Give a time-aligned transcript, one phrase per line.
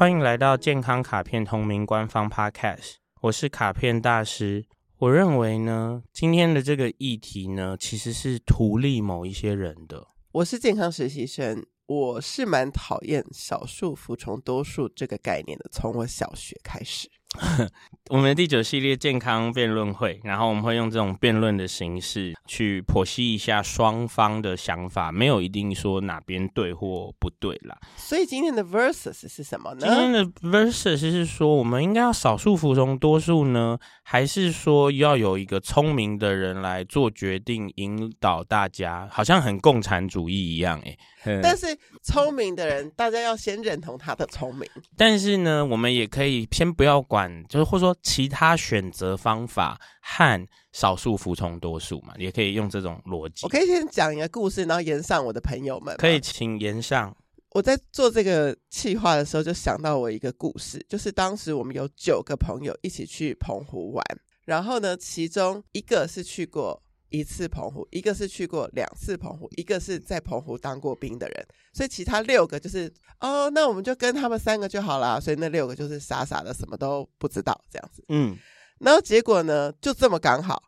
[0.00, 4.64] 欢迎来到健康卡片同名官方 Podcast，我是卡片大师。
[4.96, 10.08] 我认为呢，今天的这个议题呢，其实是图利某一些人的。
[10.32, 17.06] 我是健康实习生，我是蛮讨厌少数服从多数这个概念的，从我小学开始。
[18.10, 27.78] 我们的第九系列健康辩论会，然后我们会用这种辩论的形式去剖析一下双方的想法，没有一定说哪边对或不对啦。
[27.96, 29.80] 所以今天的 versus 是什么呢？
[29.80, 39.08] 今天的 versus 是说，我们应该要少数服从多数呢，还是说要有一个聪明的人来做决定，引导大家？
[39.10, 40.98] 好像很共产主义一样，欸，诶。
[41.42, 41.66] 但是
[42.02, 44.68] 聪明的人，大家要先认同他的聪明。
[44.96, 47.30] 但是呢，我们也可以先不要管。
[47.48, 53.40] 就是或者说其他选择方法和少数服从多数嘛，也可以用这种逻辑。
[53.42, 55.96] 我可以先讲一个故事，然后延上我的朋友们。
[55.98, 57.14] 可以请延上。
[57.50, 64.04] 我在做这个企划的时候，就想到我一个故事，就是当时我们有九个朋友一起去澎湖玩，
[64.46, 66.82] 然后呢，其中一个是去过。
[67.10, 75.20] 一次澎湖，一个是去过两次澎湖，一个是在澎湖当过兵的人，所以其他六个就是哦，那我们就跟他们三个就好了。
[75.20, 78.04] 所以那六个就是傻傻的，什么都不知道这样子。
[78.08, 78.36] 嗯，
[78.78, 80.62] 然后结果呢，就这么刚好，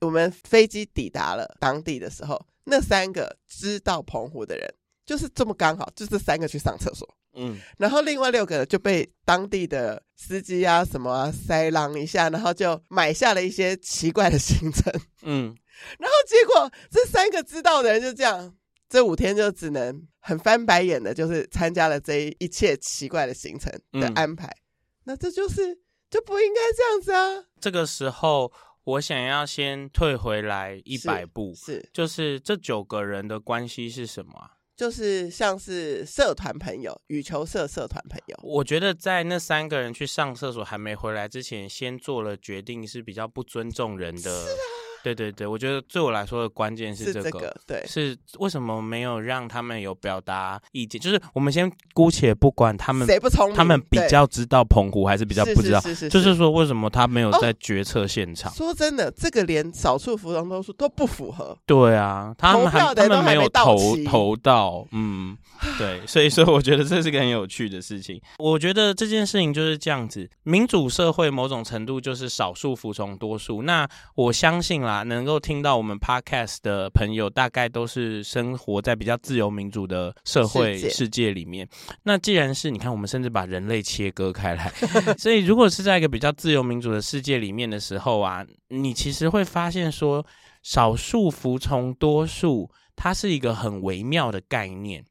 [0.00, 4.74] 我们飞机抵达了当地的时候，那三个知道澎湖的人，
[5.06, 7.08] 就是这么刚好，就这三个去上厕所。
[7.36, 14.92] 嗯，然后另外六个就被当地的司机啊什么啊塞浪一下，然后就买下了一些奇怪的行程。
[15.22, 15.56] 嗯。
[15.98, 18.54] 然后结果，这三个知道的人就这样，
[18.88, 24.46] 这五天就只能很翻白眼的，就是参加了这一切奇怪的行程的安排。
[24.46, 24.62] 嗯、
[25.04, 25.78] 那这就是
[26.10, 27.44] 就不应该这样子啊！
[27.60, 28.52] 这个时候，
[28.84, 34.50] 我想要先退回来一百步，是，是就是这九个人的关系是什么啊？
[34.76, 38.36] 就是像是社团朋友，羽球社社团朋友。
[38.42, 44.22] 我觉得在那三个人去上厕所还没回来之前，先做了决定是比较不尊重人的。
[44.22, 44.73] 是啊。
[45.04, 50.98] 对对对，我觉得对我来说的关键是这个，这个对，是为什么没有让他们有表达意见？
[50.98, 58.50] 就是我们先姑且不管他们，谁不聪明，他们比较知道澎湖还是比较不知道，是是是是是，就是说为什么他没有在决策现场？
[58.50, 61.54] 哦，说真的，这个连少数服从多数都不符合。
[61.66, 63.76] 对啊，他们还他们没有投
[64.06, 65.36] 投到，嗯，
[65.76, 68.18] 对，所以说我觉得这是个很有趣的事情。
[68.38, 73.60] 我觉得这件事情就是这样子，民主社会某种程度就是少数服从多数。
[73.60, 74.93] 那我相信啦。
[75.02, 81.68] 能够听到我们 podcast 的朋友，大概都是生活在比较自由民主的社会世界里面。
[82.04, 84.72] 那既然是你看，我们甚至把人类切割开来，
[85.18, 90.24] 所以如果是在一个比较自由民主的世界里面的时候啊，你其实会发现说，
[90.62, 95.04] 少数服从多数，它是一个很微妙的概念。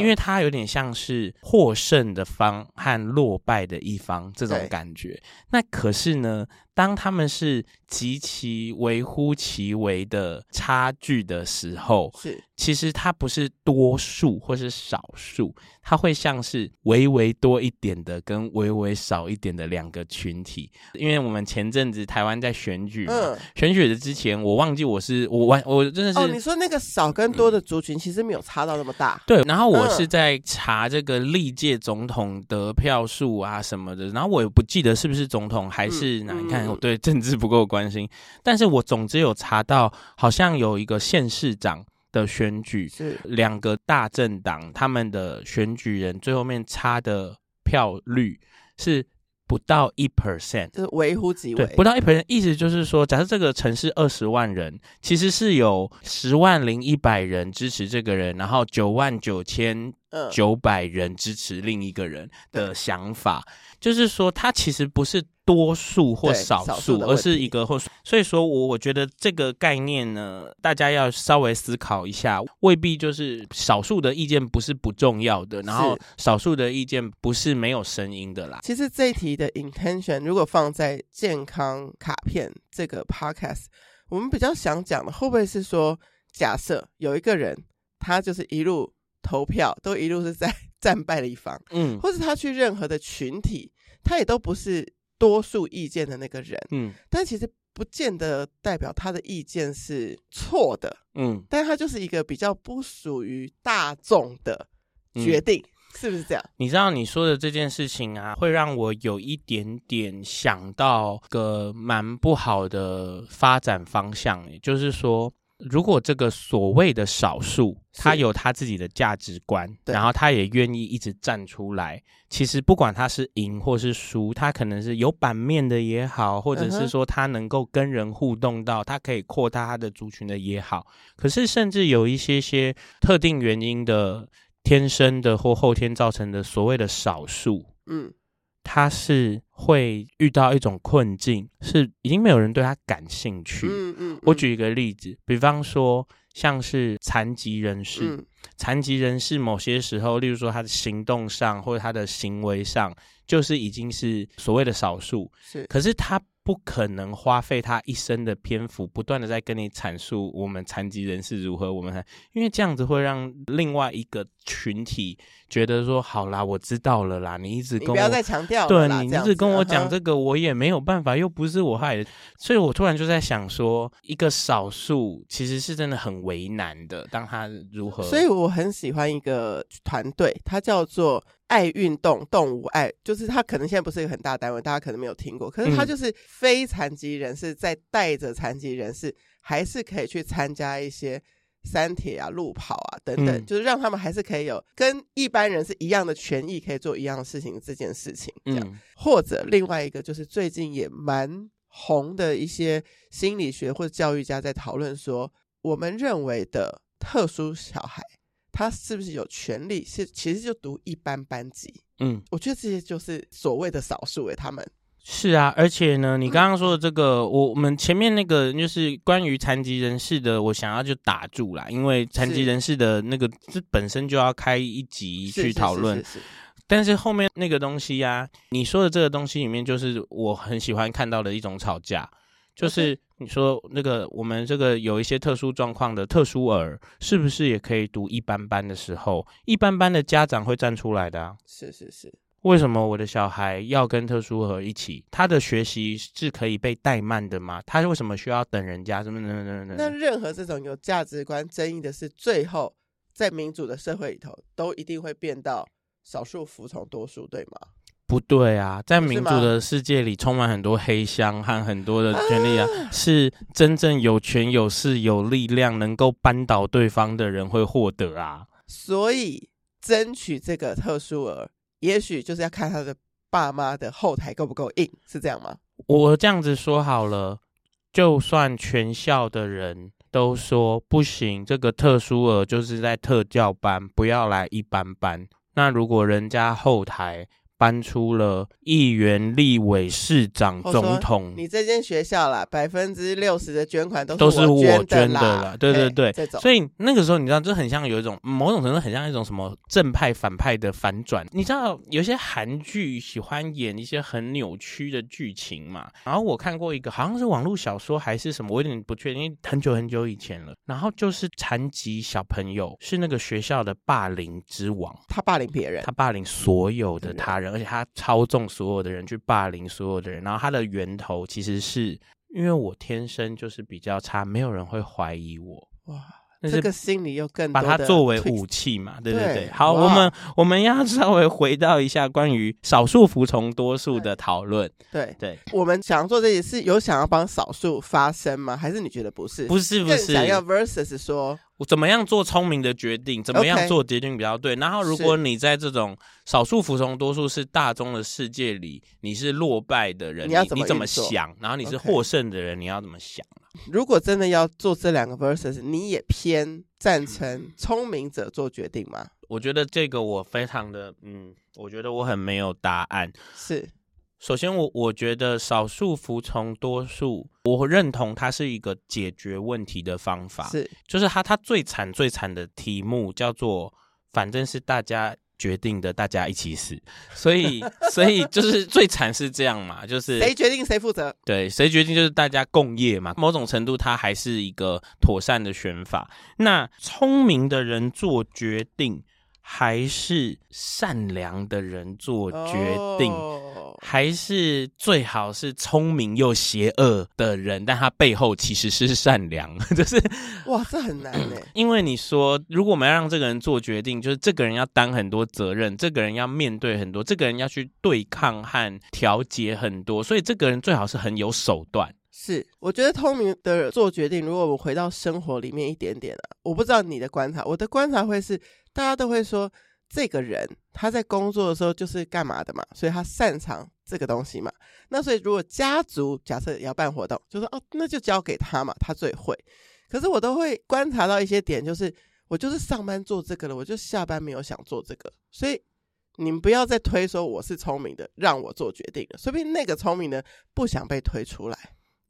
[0.00, 5.20] 因为它有点像是获胜的方和落败的一方这种感觉。
[5.50, 20.70] 那可是呢，当他们是极其微乎其微的差距的时候，是其实它不是多数或是少数，它会像是微微多一点的跟微微少一点的两个群体。
[20.94, 29.80] 因为我们前阵子台湾在选举嘛，嗯，选举的之前，我忘记我是我完我真的是哦，你说那个少跟多的族群其实没有差到那么大，对，然后我。
[29.80, 38.08] 我是在查这个历届总统得票数啊什么的，然后我也不记得是不是总统还是哪，你看我对政治不够关心，
[38.42, 48.40] 但是我总之有查到，好像有一个县市长的选举，是两个大政党他们的选举人最后面差的票率
[48.76, 49.06] 是。
[49.50, 51.66] 不到一 percent，就是微乎其微。
[51.66, 59.92] 对，不到一 percent，意思就是说，假设这个城市二十万人，其实是有十万零一百人支持这个人，然后九万九千
[60.30, 63.42] 九百人支持另一个人的想法，
[63.80, 65.20] 就是说，他其实不是。
[65.52, 78.60] 多数或少数，而是一个或，所以说我我觉得这个概念呢，大家要稍微思考一下，未必就是少数的意见不是不重要的，然后少数的意见不是没有声音的啦。
[78.62, 83.64] 其实这一题的 intention 如果放在健康卡片这个 podcast，
[84.08, 85.98] 我们比较想讲的会不会是说，
[86.32, 87.60] 假设有一个人
[87.98, 93.72] 他就是一路投票都一路是在 战败的一方，嗯，或者他去任何的群体，
[94.04, 94.94] 他也都不是。
[95.20, 104.66] 多数意见的那个人，嗯，但其实不见得代表他的意见是错的，嗯，但他就是一个比较不属于大众的
[105.14, 106.42] 决定，嗯，是不是这样？
[106.56, 115.30] 你知道你说的这件事情啊，会让我有一点点想到个蛮不好的发展方向，也就是说，
[115.60, 130.86] 如果这个所谓的少数，他有他自己的价值观，然后他也愿意一直站出来，其实不管他是赢或是输，他可能是有版面的也好，或者是说他能够跟人互动到，他可以扩大他的族群的也好。
[131.16, 134.28] 可是甚至有一些些特定原因的。
[134.62, 138.12] 天生的或后天造成的所谓的少数，嗯，
[138.62, 143.66] 他是会遇到一种困境，是已经没有人对他感兴趣。
[143.66, 148.24] 嗯嗯，嗯，我举一个例子，比方说像是残疾人士，嗯、
[148.56, 152.94] 残疾人士某些时候，例如说他的行动上或者他的行为上，
[153.26, 155.30] 就是已经是所谓的少数。
[155.42, 156.20] 是，可是他。
[156.42, 172.06] 不可能花费他一生的篇幅，不断的在跟你阐述我们残疾人是如何，我们因为这样子会让另外一个群体觉得说，好啦，我知道了啦，你一直跟我，不要再强调，对，你一直跟我讲这个，我也没有办法，又不是我害的，
[172.38, 181.22] 所以我突然就在想说，一个少数其实是真的很为难的，当他如何，所以我很喜欢一个团队，它叫做。
[181.50, 185.50] 爱运动，动物爱，就是他可能现在不是一个很大单位，大家可能没有听过。
[185.50, 191.20] 可是他就是非残疾人士在带着残疾人士，还是可以去参加一些
[191.64, 197.60] 三铁啊、路跑啊等等，嗯、就是让他们还是可以有跟一般人是一样的权益，可以做一样的事情。
[197.60, 202.80] 这件事情，这样、嗯、或者另外一个就是最近也蛮红的一些
[203.10, 205.32] 心理学或者教育家在讨论说，
[205.62, 208.02] 我们认为的特殊小孩。
[208.52, 209.84] 他是不是有权利？
[209.84, 211.72] 是其实就读一般班级。
[211.98, 214.34] 嗯，我觉得这些就是所谓的少数诶。
[214.34, 214.66] 他们
[215.02, 225.98] 是啊，而且呢，你刚刚说的这个，我、嗯、我们前面那个就是关于残疾人士的，我想要就打住啦，因为残疾人士的那个这本身就要开一集去讨论。
[225.98, 226.24] 是是是是是，
[226.66, 232.10] 但是后面那个东西呀、啊，你说的这个东西里面，就是我很喜欢看到的一种吵架，
[232.54, 232.98] 就是。
[233.20, 241.36] 你说那个我们这个有一些特殊状况的特殊儿，是不是也可以读一般班的时候，一般班的家长会站出来的啊？
[241.46, 242.12] 是是是。
[242.42, 245.04] 为什么我的小孩要跟特殊儿一起？
[245.10, 247.60] 他的学习是可以被怠慢的吗？
[247.66, 249.04] 他为什么需要等人家？
[249.04, 249.74] 什么什么什么？
[249.76, 252.74] 那任何这种有价值观争议的事，最后
[253.12, 255.68] 在民主的社会里头，都一定会变到
[256.02, 257.60] 少数服从多数，对吗？
[258.10, 268.46] 不对啊，在民主的世界里，充满很多黑箱和很多的权利啊，啊， 是真正有权有势有力量，能够扳倒对方的人会获得啊。
[268.66, 269.48] 所以
[269.80, 271.48] 争取这个特殊儿，
[271.78, 272.96] 也许就是要看他的
[273.30, 275.54] 爸妈的后台够不够硬，是这样吗？
[275.86, 277.38] 我这样子说好了，
[277.92, 285.28] 就算全校的人都说不行，这个特殊儿就是在特教班，不要来一般班。
[285.54, 287.26] 那如果人家后台，
[287.60, 291.34] 搬出了议员、立委、市长、总统。
[291.36, 295.54] 你这间学校啦，百分之六十的捐款都是都是我捐的啦。
[295.60, 296.10] 对对对，
[296.40, 301.26] 所以那个时候，你知道，这很像有一种某种程度，很像一种什么正派反派的反转。
[301.32, 305.86] 你知道，有些韩剧喜欢演一些很扭曲的剧情嘛？
[306.02, 310.54] 然后我看过一个，好像是网络小说还是什么，我有点不确定，因为很久很久以前了。
[310.64, 317.49] 然后就是残疾小朋友是那个学校的霸凌之王，他霸凌别人，他霸凌所有的他人。
[317.50, 321.98] 而且他操纵所有的人去霸凌所有的人，然后他的源头其实是
[322.34, 325.68] 因为我天生就是比较差，没有人会怀疑我。
[325.86, 325.96] 哇，
[326.42, 328.98] 这个心理又更把它作为武器嘛？
[329.02, 329.50] 对对对。
[329.50, 334.70] 好，我们我们要稍微回到一下关于少数服从多数的讨论。
[334.90, 338.56] 对对，我们想要做这件事，有想要帮少数发声吗？
[338.56, 339.46] 还是你觉得不是？
[339.46, 341.38] 不是不是，想要 versus 说。
[341.64, 343.22] 怎么样做聪明的决定？
[343.22, 351.34] 怎么样做决定比较对然后，如果你在这种少数服从多数是大众的世界里，你是落败的人，你要怎么，你怎么想？
[351.40, 353.24] 然后你是获胜的人.你要怎么想？
[353.70, 359.06] 如果真的要做这两个 versus，你也偏赞成聪明者做决定吗？
[359.28, 363.12] 我觉得这个我非常的，嗯，我觉得我很没有答案。
[363.36, 363.68] 是。
[364.20, 370.46] 首先我，我我觉得少数服从多数，我认同它是一个解决问题的方法。
[370.48, 373.72] 是，就是它它最惨最惨的题目叫做，
[374.12, 376.78] 反正是大家决定的，大家一起死。
[377.14, 381.16] 所以， 所以就是最惨是这样嘛，就是谁决定谁负责？
[381.24, 383.14] 对，谁决定就是大家共业嘛。
[383.16, 386.10] 某种程度，它还是一个妥善的选法。
[386.36, 389.02] 那聪明的人做决定。
[389.52, 392.54] 还是善良的人做决
[392.96, 393.74] 定，oh.
[393.82, 400.00] 还是最好是聪明又邪恶的人，但他背后其实是善良， 就是
[400.46, 401.36] 哇，这很难呢。
[401.52, 411.92] 因为你说，如果我们要让这个人做决定，就是这个人要担很多责任，这个人要面对很多，这个人要去对抗和调节很多，所以这个人最好是很有手段。
[412.12, 414.26] 是，我觉得聪明的做决定。
[414.26, 418.38] 如果我回到生活里面一点点啊，我不知道你的观察，我的观察会是，
[418.72, 419.50] 大家都会说，
[419.88, 424.52] 这个人他在工作的时候就是干嘛的嘛，所以他擅长这个东西嘛。
[424.88, 429.36] 那所以如果家族假设要办活动，就说哦，那就交给他嘛，他最会。
[429.88, 431.94] 可是我都会观察到一些点，就是
[432.28, 435.60] 我就是上班做这个了，我就下班没有想做这个，所以。
[436.16, 439.16] 你们不要再推说我是聪明的，让我做决定了。
[439.16, 440.22] 说不定那个聪明的
[440.52, 441.56] 不想被推出来。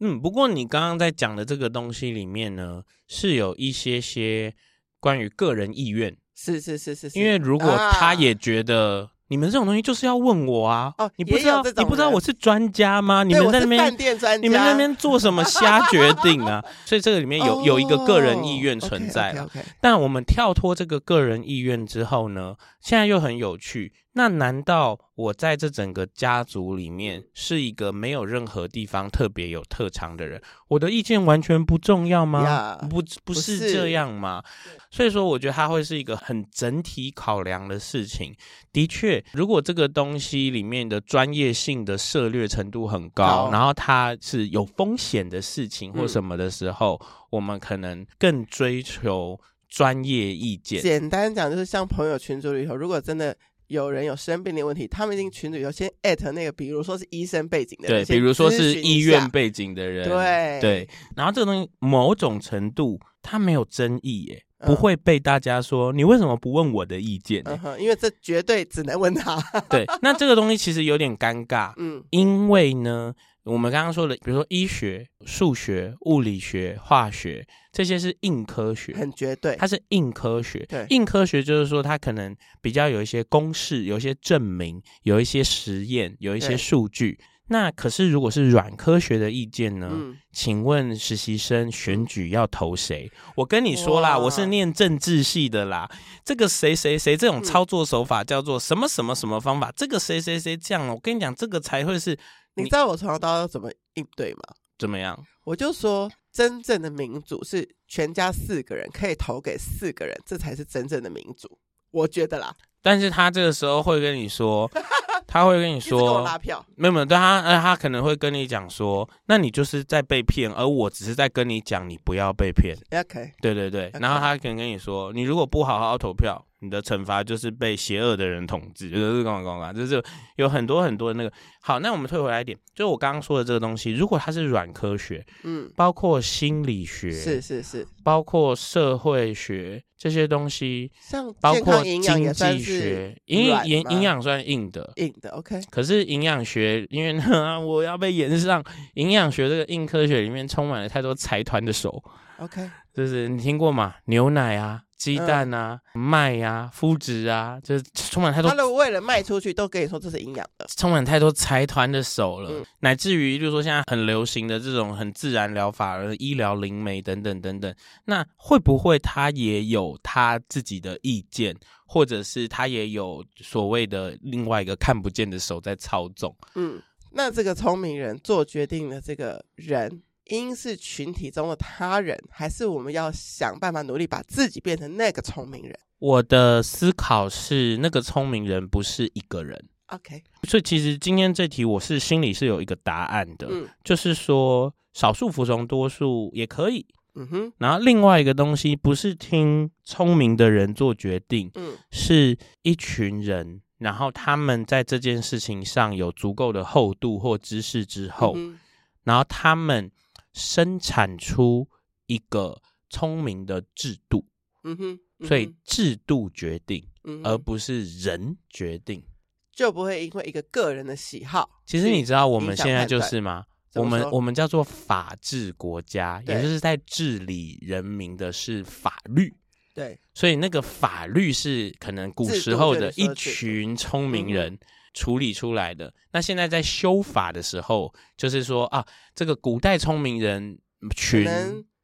[0.00, 4.52] 嗯，不过你刚刚在讲的这个东西里面呢，是有一些些
[4.99, 6.17] 关于个人意愿。
[6.40, 9.11] 是是是是，是，因为如果他也觉得。
[9.14, 10.92] 啊你们这种东西就是要问我啊！
[10.99, 13.23] 哦，你不知道你不知道我是专家吗？
[13.23, 13.97] 你们在那边
[14.42, 16.61] 你们在那边做什么瞎决定啊？
[16.85, 19.42] 所以这个里面有、哦、有一个个人意愿存在了。
[19.42, 19.66] Okay, okay, okay.
[19.80, 23.92] 但我们跳脱这个个人意愿之后呢，现在又很有趣。
[24.12, 30.43] 那难道我在这整个家族里面是一个没有任何地方特别有特长的人？
[30.67, 34.43] 我的意见完全不重要吗？Yeah, 不，不是这样吗？
[34.90, 38.35] 所以说，我觉得它会是一个很整体考量的事情。
[38.73, 49.38] 的确，如果这个东西里面的专业性的涉略程度很高，然后它是有风险的事情或什么的时候，嗯、我们可能更追求
[49.69, 50.83] 专业意见。
[50.83, 53.37] 简单讲，就是像朋友群组里头，如果真的。
[53.70, 60.88] 有人有生病的问题，他们一定群组有先艾特那个，比如说是医生背景的人，对，比如说是医院背景的人，对对。
[61.14, 67.44] 然后这个东西某种程度它没有争议耶，不会被大家说、嗯、你为什么不问我的意见？
[67.46, 69.40] 嗯，因为这绝对只能问他。
[69.68, 73.14] 对，那这个东西其实有点尴尬，嗯，因为呢。
[73.44, 80.64] 我们刚刚说的，比如说医学、数学、物理学、化学，这些是硬科学，很绝对，它是硬科学。
[80.68, 87.18] 对，硬科学就是说它可能比较有一些公式、有一些证明、有一些实验、有一些数据。
[87.49, 89.88] 那可是如果是软科学的意见呢？
[89.90, 93.11] 嗯，请问实习生选举要投谁？
[93.35, 95.90] 我跟你说啦，我是念政治系的啦。
[96.25, 99.73] 这个谁谁谁这种操作手法叫做什么什么什么方法？
[99.75, 102.16] 这个谁谁谁这样，我跟你讲，这个才会是。
[102.54, 104.40] 你知道我从小到大怎么应对吗？
[104.78, 105.26] 怎么样？
[105.45, 111.59] 我就说，真正的民主是全家四个人可以投给四个人，这才是真正的民主。
[111.90, 112.54] 我觉得啦。
[112.82, 114.70] 但是他这个时候会跟你说，
[115.26, 116.64] 他会跟你说，跟我拉票。
[116.76, 122.75] 没有没有，对他，呃，他可能会跟你讲说，那你就是在被骗，而我只是在跟你讲，你不要被骗。
[122.99, 123.32] OK。
[123.42, 123.90] 对对对。
[124.00, 126.44] 然后他可能跟你说，你如果不好好投票。
[126.62, 130.02] 你的惩罚就是被邪恶的人统治，就是干嘛干嘛，就是
[130.37, 131.35] 有很多很多的那个。
[131.62, 145.61] 好，那我们退回来一点，就是我刚刚说的这个东西，如果它是软科学，嗯，包括心理学，是是是，包括社会学这些东西，像包括经济学，营营营养算硬的，硬的 OK。
[145.71, 148.64] 可是营养学，因为呢， 我要被延上
[148.95, 152.02] 营养学这个硬科学里面充满了太多财团的手
[152.38, 153.97] ，OK，就是你听过吗？
[154.07, 154.80] 牛奶啊。
[155.00, 158.50] 鸡蛋啊，麦、嗯、呀、啊，麸质啊，就是充满太多。
[158.50, 176.37] 他们为了卖出去，都跟你说这是营养的，充满太多财团的手了，嗯、乃至于就是说现在很流行的这种很自然疗法、医疗灵媒等等等等，那会不会他也有他自己的意见，或者是他也有所谓的另外一个看不见的手在操纵？
[176.54, 176.78] 嗯，
[177.11, 180.02] 那这个聪明人做决定的这个人。
[180.30, 185.78] 应是群体中的他人，还是我们要想办法努力把自己变成那个聪明人？
[185.99, 189.68] 我的思考是，那个聪明人不是一个人。
[189.88, 196.87] OK，所以其实今天这题我是心里是有一个答案的，嗯，就是说少数服从多数也可以。
[197.16, 208.58] 嗯哼，然后另外一个东西不是听聪明的人做决定，嗯，是一群人，然后他们在这件事情上有足够的厚度或知识之后，嗯，
[209.02, 209.90] 然后他们。
[210.32, 211.68] 生产出
[212.06, 214.26] 一个聪明的制度，
[214.64, 219.04] 嗯哼，嗯哼，所以制度决定，嗯，而不是人决定，
[219.52, 221.62] 就不会因为一个个人的喜好。
[221.66, 223.44] 其实你知道我们现在就是吗？
[223.75, 229.32] 我们我们叫做法治国家，也就是在治理人民的是法律。
[229.72, 234.58] 对，所以那个法律是可能古时候的一群聪明人。
[234.92, 235.92] 处理出来的。
[236.12, 240.59] 那现在在修法的时候，就是说啊，这个古代聪明人
[240.94, 241.26] 群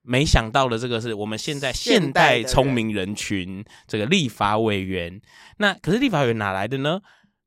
[0.02, 5.20] 没想到的这个是我们现在现代聪明人群这个立法委员。
[5.58, 7.00] 那可是立法委员哪来的呢？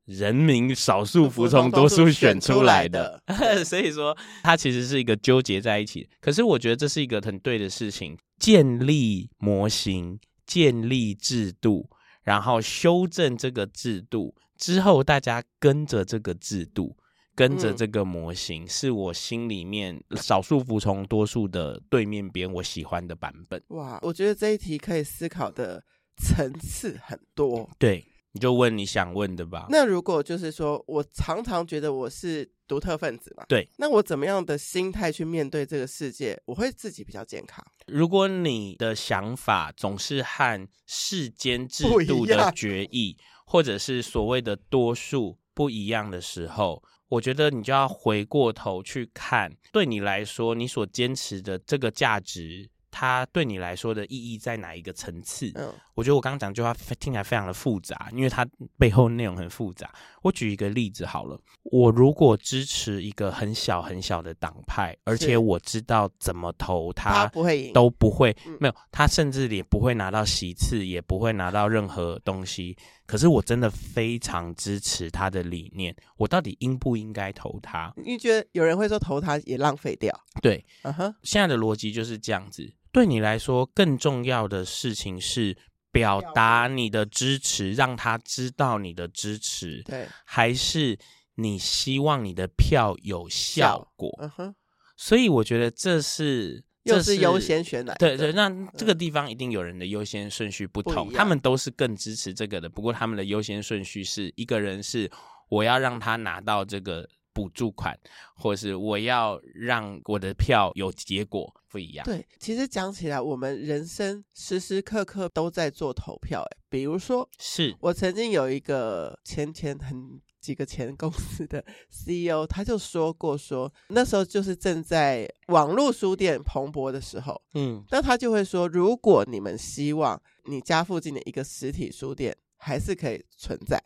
[0.06, 3.22] 人民少数服从多数选出来的。
[3.64, 6.10] 所以说，它其实是一个纠结在一起。
[6.20, 11.92] 可是我觉得这是一个很对的事情：建立模型，建立制度，
[12.24, 14.34] 然后修正这个制度。
[14.60, 16.96] 之后，大家跟着这个制度，
[17.34, 23.64] 跟着这个模型，嗯、是我心里面少数服从多数的对面边我喜欢的版本。
[23.70, 25.82] 哇，我觉得这一题可以思考的
[26.18, 27.70] 层次很多。
[27.80, 29.68] 对，你就问你想问的吧。
[29.70, 37.66] 那如果就是说我常常觉得我是独特分子嘛，对，那我怎么样的心态去面对这个世界，我会自己比较健康。
[37.88, 43.18] 如果你的想法总是和世间制度的决议，
[43.52, 52.70] 或者是所谓的多数不一样的时候，我觉得你就要回过头去看，对你来说，你所坚持的这个价值。
[52.92, 55.52] 它对你来说的意义在哪一个层次？
[55.56, 59.92] 嗯，我觉得我刚刚讲这句话听起来非常的复杂，因为它背后内容很复杂。
[60.22, 72.78] 我举一个例子好了，我如果支持一个很小很小的党派，而且我知道怎么投他，不会赢，都不会，没有，他甚至也不会拿到席次，也不会拿到任何东西。
[73.06, 77.92] 可是我真的非常支持他的理念，我到底应不应该投他？
[77.96, 80.14] 你觉得有人会说投他也浪费掉？
[80.42, 82.72] 对，嗯哼，现在的逻辑就是这样子。
[82.92, 85.56] 对你来说，更重要的事情是
[85.92, 89.82] 表达你的支持，让他知道你的支持。
[89.84, 90.98] 对，还是
[91.36, 94.10] 你希望你的票有效果？
[94.22, 94.56] 嗯哼。
[94.98, 97.94] 所以我觉得这是，这是优先选哪？
[97.96, 102.68] 对对，那这个地方一定有人的优先顺序不同，他们都是更支持这个的。
[102.68, 105.10] 不过他们的优先顺序是一个人是
[105.50, 107.08] 我要让他拿到这个。
[107.34, 107.98] 补助款，
[108.36, 112.06] 或是我要让我的票有结果不一样。
[112.06, 116.42] 对，其实讲起来，我们人生时时刻刻都在做投票。
[116.42, 133.82] 哎，比如说，是我曾经有一个前前很几个前公司的 CEO，他就说过说，说那时候就是正在网络书店蓬勃的时候，嗯，那他就会说，如果你们希望你家附近的一个实体书店还是可以存在。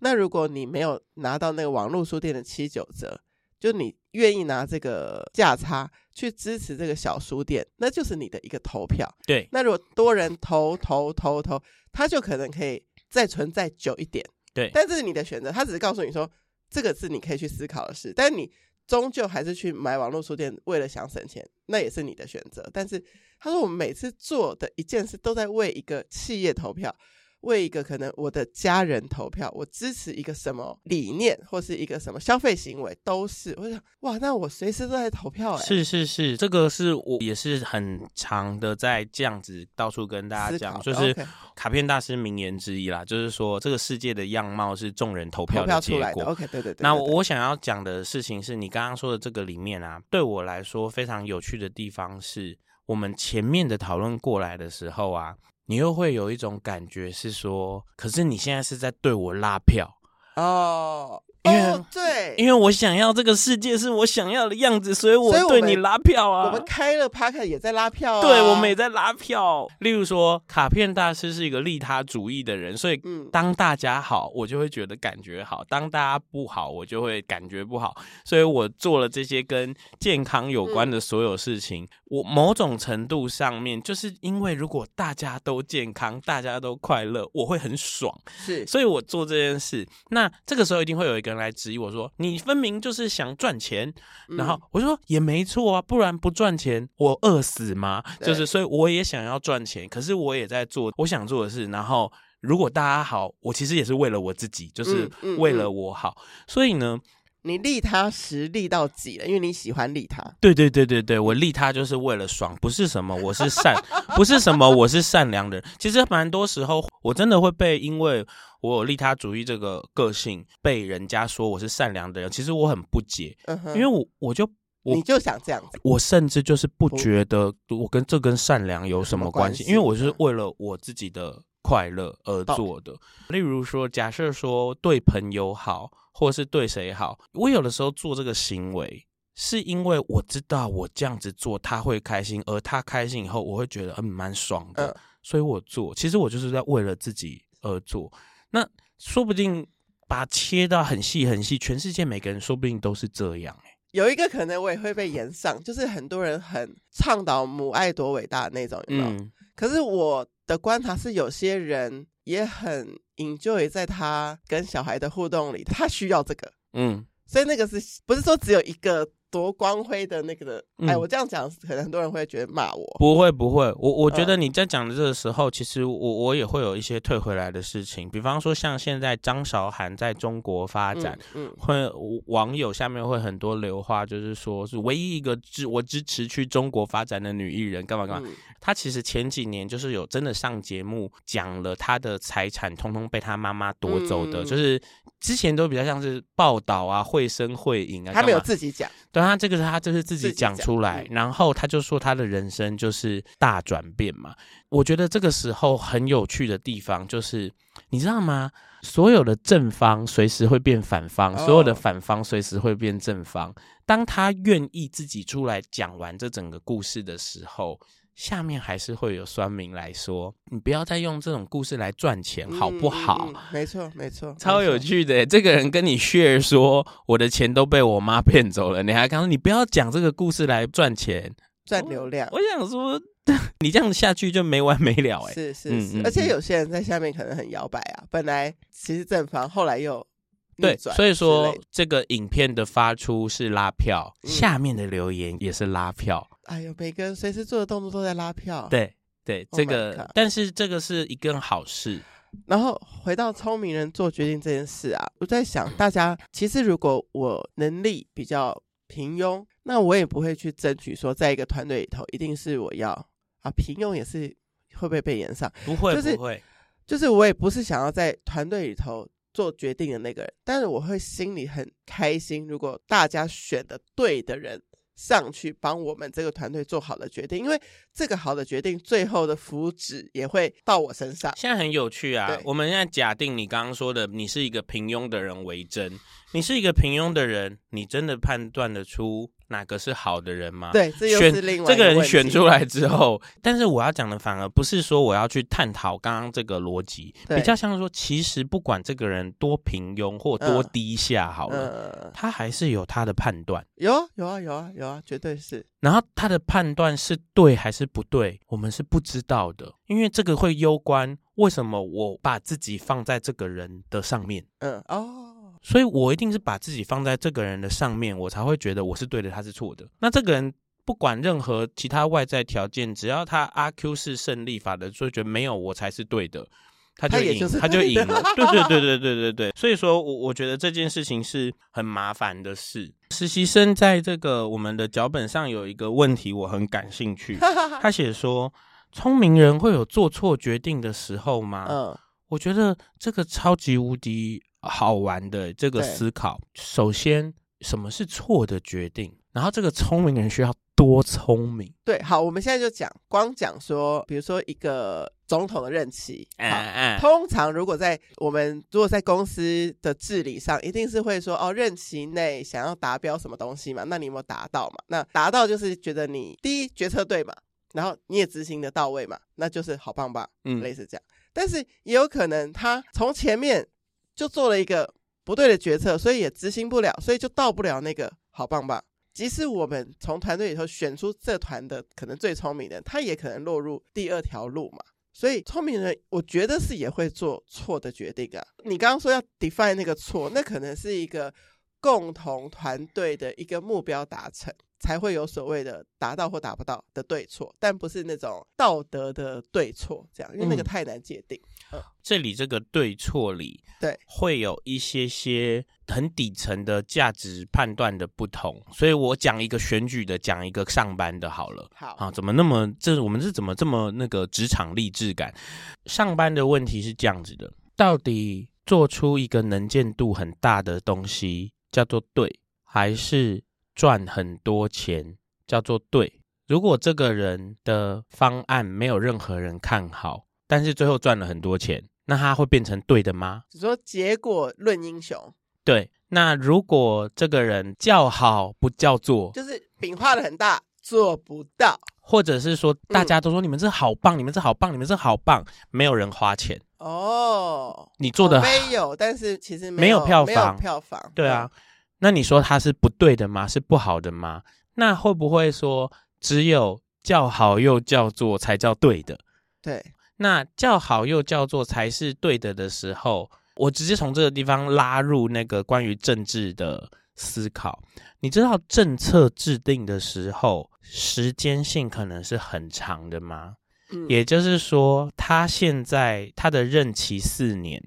[0.00, 3.20] 那如果你没有拿到那个网络书店的七九折，
[3.58, 9.06] 就你愿意拿这个价差去支持这个小书店，那就是你的一个投票。
[9.26, 9.48] 对。
[9.52, 14.24] 那如果多人投投投投，他就可能可以再存在久一点。
[14.54, 14.70] 对。
[14.72, 16.28] 但这是你的选择，他只是告诉你说，
[16.70, 18.12] 这个是你可以去思考的事。
[18.16, 18.50] 但你
[18.86, 22.68] 终究还是去买网络书店，为了想省钱，那也是你的选择。
[22.72, 22.98] 但是
[23.38, 26.94] 他说，我们每次做的一件事，都在为一个企业投票。
[27.42, 35.64] 为一个可能我的家人投票，我支持一个什么理念或是一个什么消费行为，都是我想哇，那我随时都在投票哎。
[35.64, 41.16] 是是是，这个是我也是很常的在这样子到处跟大家讲，就是
[41.56, 45.98] 卡片大师名言之一啦，就是说这个世界的样貌是众人投票的结果。
[45.98, 46.24] 投票出来的。
[46.30, 46.82] OK，对对对。
[46.82, 55.34] 那我想要讲的事情是你刚刚说的这个里面啊，对我来说非常有趣的地方是我们前面的讨论过来的时候啊。
[55.70, 59.88] 你又会有一种感觉是说，可是你现在是在对我拉票
[60.34, 61.22] 哦。
[61.42, 66.44] 因为、哦、对，因为我想要这个世界是我想要的样子，所以我对你拉票啊。
[66.44, 68.20] 我们开了 Podcast 也在拉票啊。
[68.20, 69.66] 对，我们也在拉票。
[69.78, 73.00] 例如说，卡片大师是一个利他主义的人，所以
[73.32, 77.96] 当大家好，我就会觉得感觉好；当大家不好，我就会感觉不好。
[78.22, 88.14] 所以我做了这些跟健康有关的所有事情，嗯、我某种程度上面就是因为如果大家都健康，大家都快乐，我会很爽。
[88.36, 89.88] 是，所以我做这件事。
[90.10, 91.30] 那这个时候一定会有一个。
[91.30, 93.94] 人来质疑我说：“你分明就是想赚钱。”
[94.36, 98.02] 然后我就说：“也没错啊，不然不赚钱我饿死吗？
[98.20, 101.66] 就是，所以我也想要赚钱，可是我也在做我想做的事。
[101.66, 106.16] 然后如果大家好，我其实也是为了我自己，就是为了我好。
[106.48, 106.98] 所以呢，
[107.42, 109.26] 你利他时利到几了？
[109.26, 110.22] 因为你喜欢利他。
[110.40, 113.74] 对对对对对，我利他就是为了爽，不是什么我是善，
[114.16, 115.64] 不是什么我是善良的人。
[115.78, 118.26] 其实蛮多时候我真的会被因为。”
[118.62, 124.44] 我有利他主义这个个性，被人家说我是善良的人，其实我很不解，嗯、哼因为我我就
[124.82, 132.94] 我你就想这样子，我甚至就是不觉得我跟这跟善良有什么关系，关因为我是为了我自己的快乐而做的。
[133.30, 145.94] 例如说，假设说对朋友好，或是对谁好，我有的时候做这个行为，是因为我知道我这样子做他会开心，而他开心以后，我会觉得嗯蛮爽的，嗯、所以我做。
[145.94, 148.12] 其实我就是在为了自己而做。
[148.50, 148.68] 那
[148.98, 149.66] 说不定
[150.08, 153.76] 把它切到很细很细，全世界每个人说不定都是这样哎。
[153.92, 159.08] 有一个可能我也会被延上，就是很多人很倡导母爱多伟大的那种，有没有？
[159.10, 159.32] 嗯。
[159.56, 167.04] 可是我的观察是，有些人也很 enjoy 在他跟小孩的互动里，他需要这个，嗯。
[167.26, 170.64] 所以那个是不是说只有一个多光辉的那个的。
[170.78, 172.96] 嗯、哎，我这样讲，可能很多人会觉得骂我。
[172.98, 178.08] 不会不会，我我觉得你在讲的这个时候，嗯、其实我我也会有一些退回来的事情。
[178.08, 188.28] 比方说，像现在张韶涵在中国发展，嗯，嗯会网友下面会很多留话，就是说是唯一一个支我支持去中国发展的女艺人，干嘛干嘛。
[188.60, 194.80] 她、嗯、其实前几年就是有真的上节目讲了她的财产，通通被她妈妈夺走的，嗯、就是
[195.20, 198.90] 之前都比较像是报道啊，绘声绘影啊，他没有自己讲。
[199.12, 204.34] 对，他这个是他就是自己讲出来，嗯、然后他就说他的人生就是大转变嘛。
[204.70, 207.52] 我觉得这个时候很有趣的地方就是，
[207.90, 208.50] 你知道吗？
[208.82, 213.54] 所有的正方随时会变反方，所有的反方随时会变正方。
[213.84, 217.78] 当他愿意自己出来讲完这整个故事的时候。
[218.20, 223.32] 下面还是会有酸民来说，你不要再用这种故事来赚钱，好不好？
[223.50, 225.24] 没错，没错，超有趣的。
[225.24, 232.28] 这个人跟你 share 说，我的钱都被我妈骗走了，你还刚说你不要讲这个故事来赚钱，赚流量。
[232.30, 233.00] 我， 我想说，
[233.64, 235.32] 你这样下去就没完没了哎。
[235.32, 240.06] 是是是，嗯嗯、而且有些人在下面可能很摇摆啊，本来其实正方，后来又。
[240.60, 246.26] 对，所以说这个影片的发出是拉票，嗯、下面的留言也是拉票。
[246.44, 248.66] 哎呦，每个人随时做的动作都在拉票。
[248.70, 248.92] 对
[249.24, 252.00] 对，这个，oh、但是这个是一个好事。
[252.46, 262.90] 然后回到聪明人做决定这件事啊，我在想，大家其实如果我能力比较平庸，那我也不会去争取说，在一个团队里头一定是我要
[263.42, 264.28] 啊，平庸也是
[264.74, 265.52] 会不会被延上？
[265.64, 266.42] 不会，就是、不会，
[266.86, 269.08] 就是我也不是想要在团队里头。
[269.32, 272.46] 做决定的那个人，但是我会心里很开心。
[272.46, 274.60] 如果大家选的对的人
[274.96, 277.58] 上去帮我们这个团队做好的决定，因为
[277.94, 281.32] 这个好的决定最后的福祉也会到我身上。
[281.36, 282.38] 现在很有趣啊！
[282.44, 285.98] 我们现在假定你刚刚说的，你是一个平庸的人为真，
[286.32, 289.30] 你是一个平庸的人，你真的判断得出？
[289.50, 290.70] 哪个是好的人吗？
[290.72, 292.08] 对，这又是另外一个问题。
[292.08, 303.64] 选这个人选出来之后，但是我要讲的反而不是说我要去探讨刚刚这个逻辑，对比较像说，其实不管这个人多平庸或多低下，好了，呃、他还是有他的判断。
[303.76, 305.66] 有啊，有啊，有啊，有啊，绝对是。
[305.80, 314.44] 然后他的判断是对还是不对，我们是不知道的，因为这个会攸关为什么我把自己放在这个人的上面。
[314.58, 315.29] 嗯，哦。
[315.62, 319.86] 所以我一定是把自己放在这个人的上面，我才会觉得我是对的，他是错的。
[319.98, 320.52] 那这个人
[320.84, 326.46] 不管任何其他外在条件，只要他阿 Q 是胜利法的，所以觉得没有我才是对的，
[326.96, 328.22] 他就赢，他就赢了。
[328.34, 329.52] 对 对对对对对对。
[329.54, 332.92] 所以说我我觉得这件事情是很麻烦的事。
[333.10, 337.36] 实习生在这个我们的脚本上有一个问题，我很感兴趣。
[337.82, 338.52] 他写说，
[338.92, 341.66] 聪明人会有做错决定的时候吗？
[341.68, 344.42] 嗯，我觉得这个超级无敌。
[344.62, 349.16] 好玩的这个思考，首先什么是错的决定？
[349.32, 351.72] 然后这个聪明人需要多聪明？
[351.84, 363.84] 对，好，我们现在就讲，光讲说，比如说一个总统的任期，嗯嗯，通常如果在我们如果在公司的治理上，一定是会说，哦，任期内想要达标什么东西嘛？
[363.84, 364.76] 那你有没有达到嘛？
[364.88, 367.32] 那达到就是觉得你第一决策对嘛，
[367.72, 371.02] 然后你也执行的到位嘛，那就是好棒棒，嗯，类似这样。
[371.32, 373.66] 但是也有可能他从前面。
[374.20, 374.86] 就做了一个
[375.24, 378.78] 不对的决策，所以也执行不了，所以就到不了那个好棒棒。
[379.14, 384.78] 即使我们从团队里头选出这团的可能最聪明的，他也可能落入第二条路嘛。
[385.14, 388.44] 所以聪明人，我觉得是也会做错的决定啊。
[388.66, 391.32] 你刚刚说要 define 那个错，那可能是一个
[391.80, 394.52] 共同团队的一个目标达成。
[394.80, 401.38] 才会有所谓的达到或达不到的对错，但不是那种道德的对错，这样，因为那个太难界定。
[401.72, 408.60] 嗯，嗯，这里这个对错里，对，会有一些些很底层的价值判断的不同。
[408.72, 411.68] 所以我讲一个选举的，讲一个上班的，好了。
[411.74, 415.32] 好啊，怎么那么这我们是怎么这么那个职场励志感？
[415.84, 423.44] 上班的问题是这样子的：到底做出一个能见度很大的东西叫做对，还是？
[423.80, 425.16] 赚很多钱
[425.46, 426.20] 叫做对。
[426.46, 433.44] 如果这个人的方案没有任何人看好，但是最后赚了很多钱，那他会变成对的吗？
[433.48, 435.32] 只说结果论英雄。
[435.64, 435.90] 对。
[436.08, 447.90] 那如果这个人叫好不叫座，就是饼画的很大，做不到，或者是说大家都说你们这好棒，嗯、你们这好棒，你们这好棒，没有人花钱哦。
[447.96, 451.12] 你做的没有，但是其实没有，没有票房，没有票房。
[451.14, 451.50] 对啊。
[452.00, 453.46] 那你说他是不对的吗？
[453.46, 454.42] 是不好的吗？
[454.74, 459.18] 那会不会说只有叫好又叫做才叫对的？
[459.62, 459.84] 对，
[460.16, 467.82] 那叫好又叫做才是对的的时候，我直接从这个地方拉入那个关于政治的思考。
[468.20, 473.56] 你知道政策制定的时候，时间性可能是很长的吗？
[473.92, 477.82] 嗯，也就是说，他现在他的任期四年，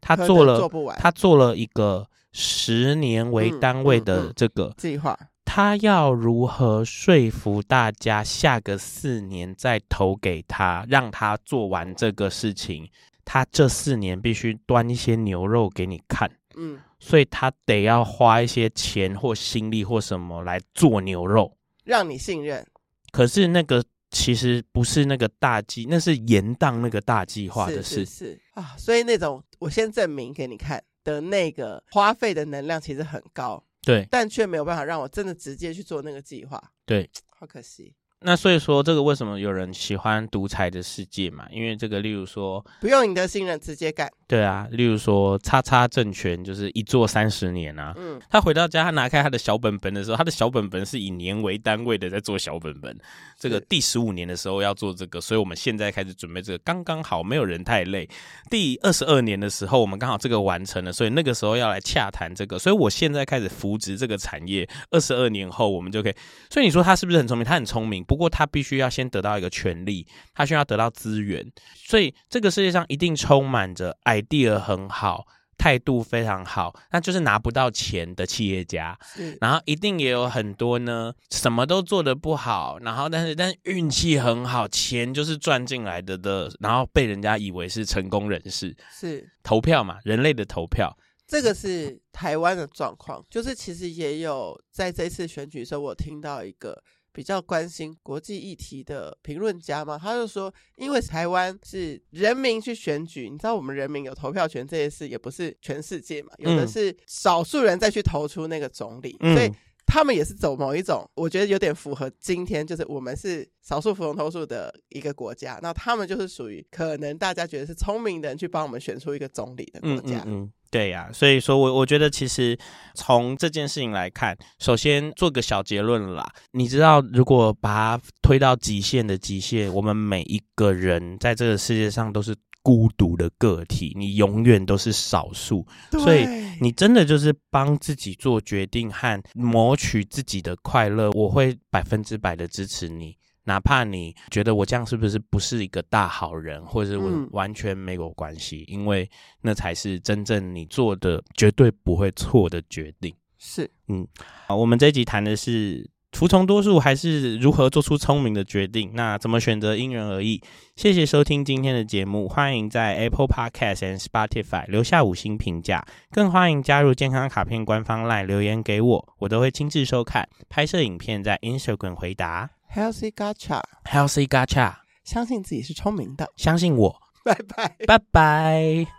[0.00, 2.08] 他做了做不完，他做了一个
[2.40, 12.88] 十年为单位的这个计划，他要如何说服大家下个四年再投给他，让他做完这个事情？
[13.24, 22.64] 他这四年必须端一些牛肉给你看，嗯，所以他得要花一些钱或心力或什么来做牛肉，让你信任。
[23.10, 28.76] 可是那个其实不是那个大计，那是延宕那个大计划的事，是，啊。
[28.78, 37.94] 所以那种我先证明给你看的那个花费的能量其实很高，对，但却没有办法让我真的直接去做那个计划，对， 好可惜。
[38.20, 41.48] 那所以说，这个为什么有人喜欢独裁的世界嘛？
[41.50, 44.10] 因为这个，例如说，不用你的信任，直接干。
[44.28, 47.94] 对啊，例如说，叉叉政权就是一做三十年啊。
[47.96, 52.94] 嗯，他回到家，他拿开他的小本本的时候，他的小本本是以年为单位的在做小本本。
[53.38, 58.06] 这个第十五年的时候要做这个，所以我们现在开始准备这个，刚刚好，没有人太累。
[58.50, 64.68] 第二十二年的时候，我们刚好这个完成了，所以那个时候要来洽谈这个，所以我现在开始扶植这个产业。
[64.90, 66.14] 二十二年后，我们就可以。
[66.50, 67.46] 所以你说他是不是很聪明？
[67.46, 68.04] 他很聪明。
[68.04, 75.26] 不过他必须要先得到一个权利，他需要得到资源，所以这个世界上一定充满着 idea 很好、
[75.56, 78.98] 态度非常好，那就是拿不到钱的企业家。
[79.40, 88.76] 然后一定也有很多呢，什么都做得不好，然后但是但是运气很好，钱就是赚进来的的，然后被人家以为是成功人士。
[88.90, 90.96] 是投票嘛，人类的投票。
[91.26, 96.82] 这个是台湾的状况，就是其实也有在这次选举的时候，我听到一个
[97.18, 109.50] 比较关心国际议题的评论家嘛，他就说，因为台湾是人民去选举，你知道我们人民有投票权这件事，也不是全世界嘛，有的是少数人再去投出那个总理，嗯、所以
[109.84, 120.22] 他们也是走某一种，我觉得有点符合今天，就是我们是少数服从多数的一个国家，那他们就是属于可能大家觉得是聪明的人去帮我们选出一个总理的国家。
[120.24, 122.58] 嗯嗯嗯对呀、啊，所以说我我觉得其实
[122.94, 126.30] 从这件事情来看，首先做个小结论啦。
[126.52, 135.66] 你知道，如果把它推到极限的极限，我们每一个人在这个世界上都是孤独的个体，你永远都是少数。
[135.92, 136.26] 所以
[136.60, 143.16] 你真的就是帮自己做决定和谋取自己的快乐，我会百分之百的支持你。
[143.48, 153.12] 哪怕你觉得我这样是不是不是一个大好人，或者是我完全没有关系，嗯，因为那才是真正你做的绝对不会错的决定。
[153.38, 154.06] 是，嗯，
[154.46, 160.42] 好，我们这一集谈的是服从多数还是如何做出聪明的决定，那怎么选择因人而异。
[160.76, 172.50] 谢谢收听今天的节目，欢迎在 Apple Podcast and Spotify 留下五星评价，更欢迎加入健康卡片官方 LINE 留言给我，我都会亲自收看，拍摄影片在 Instagram 回答。
[172.72, 178.97] Healthy Gacha，Healthy Gacha，相信自己是聪明的，相信我，拜拜，拜拜。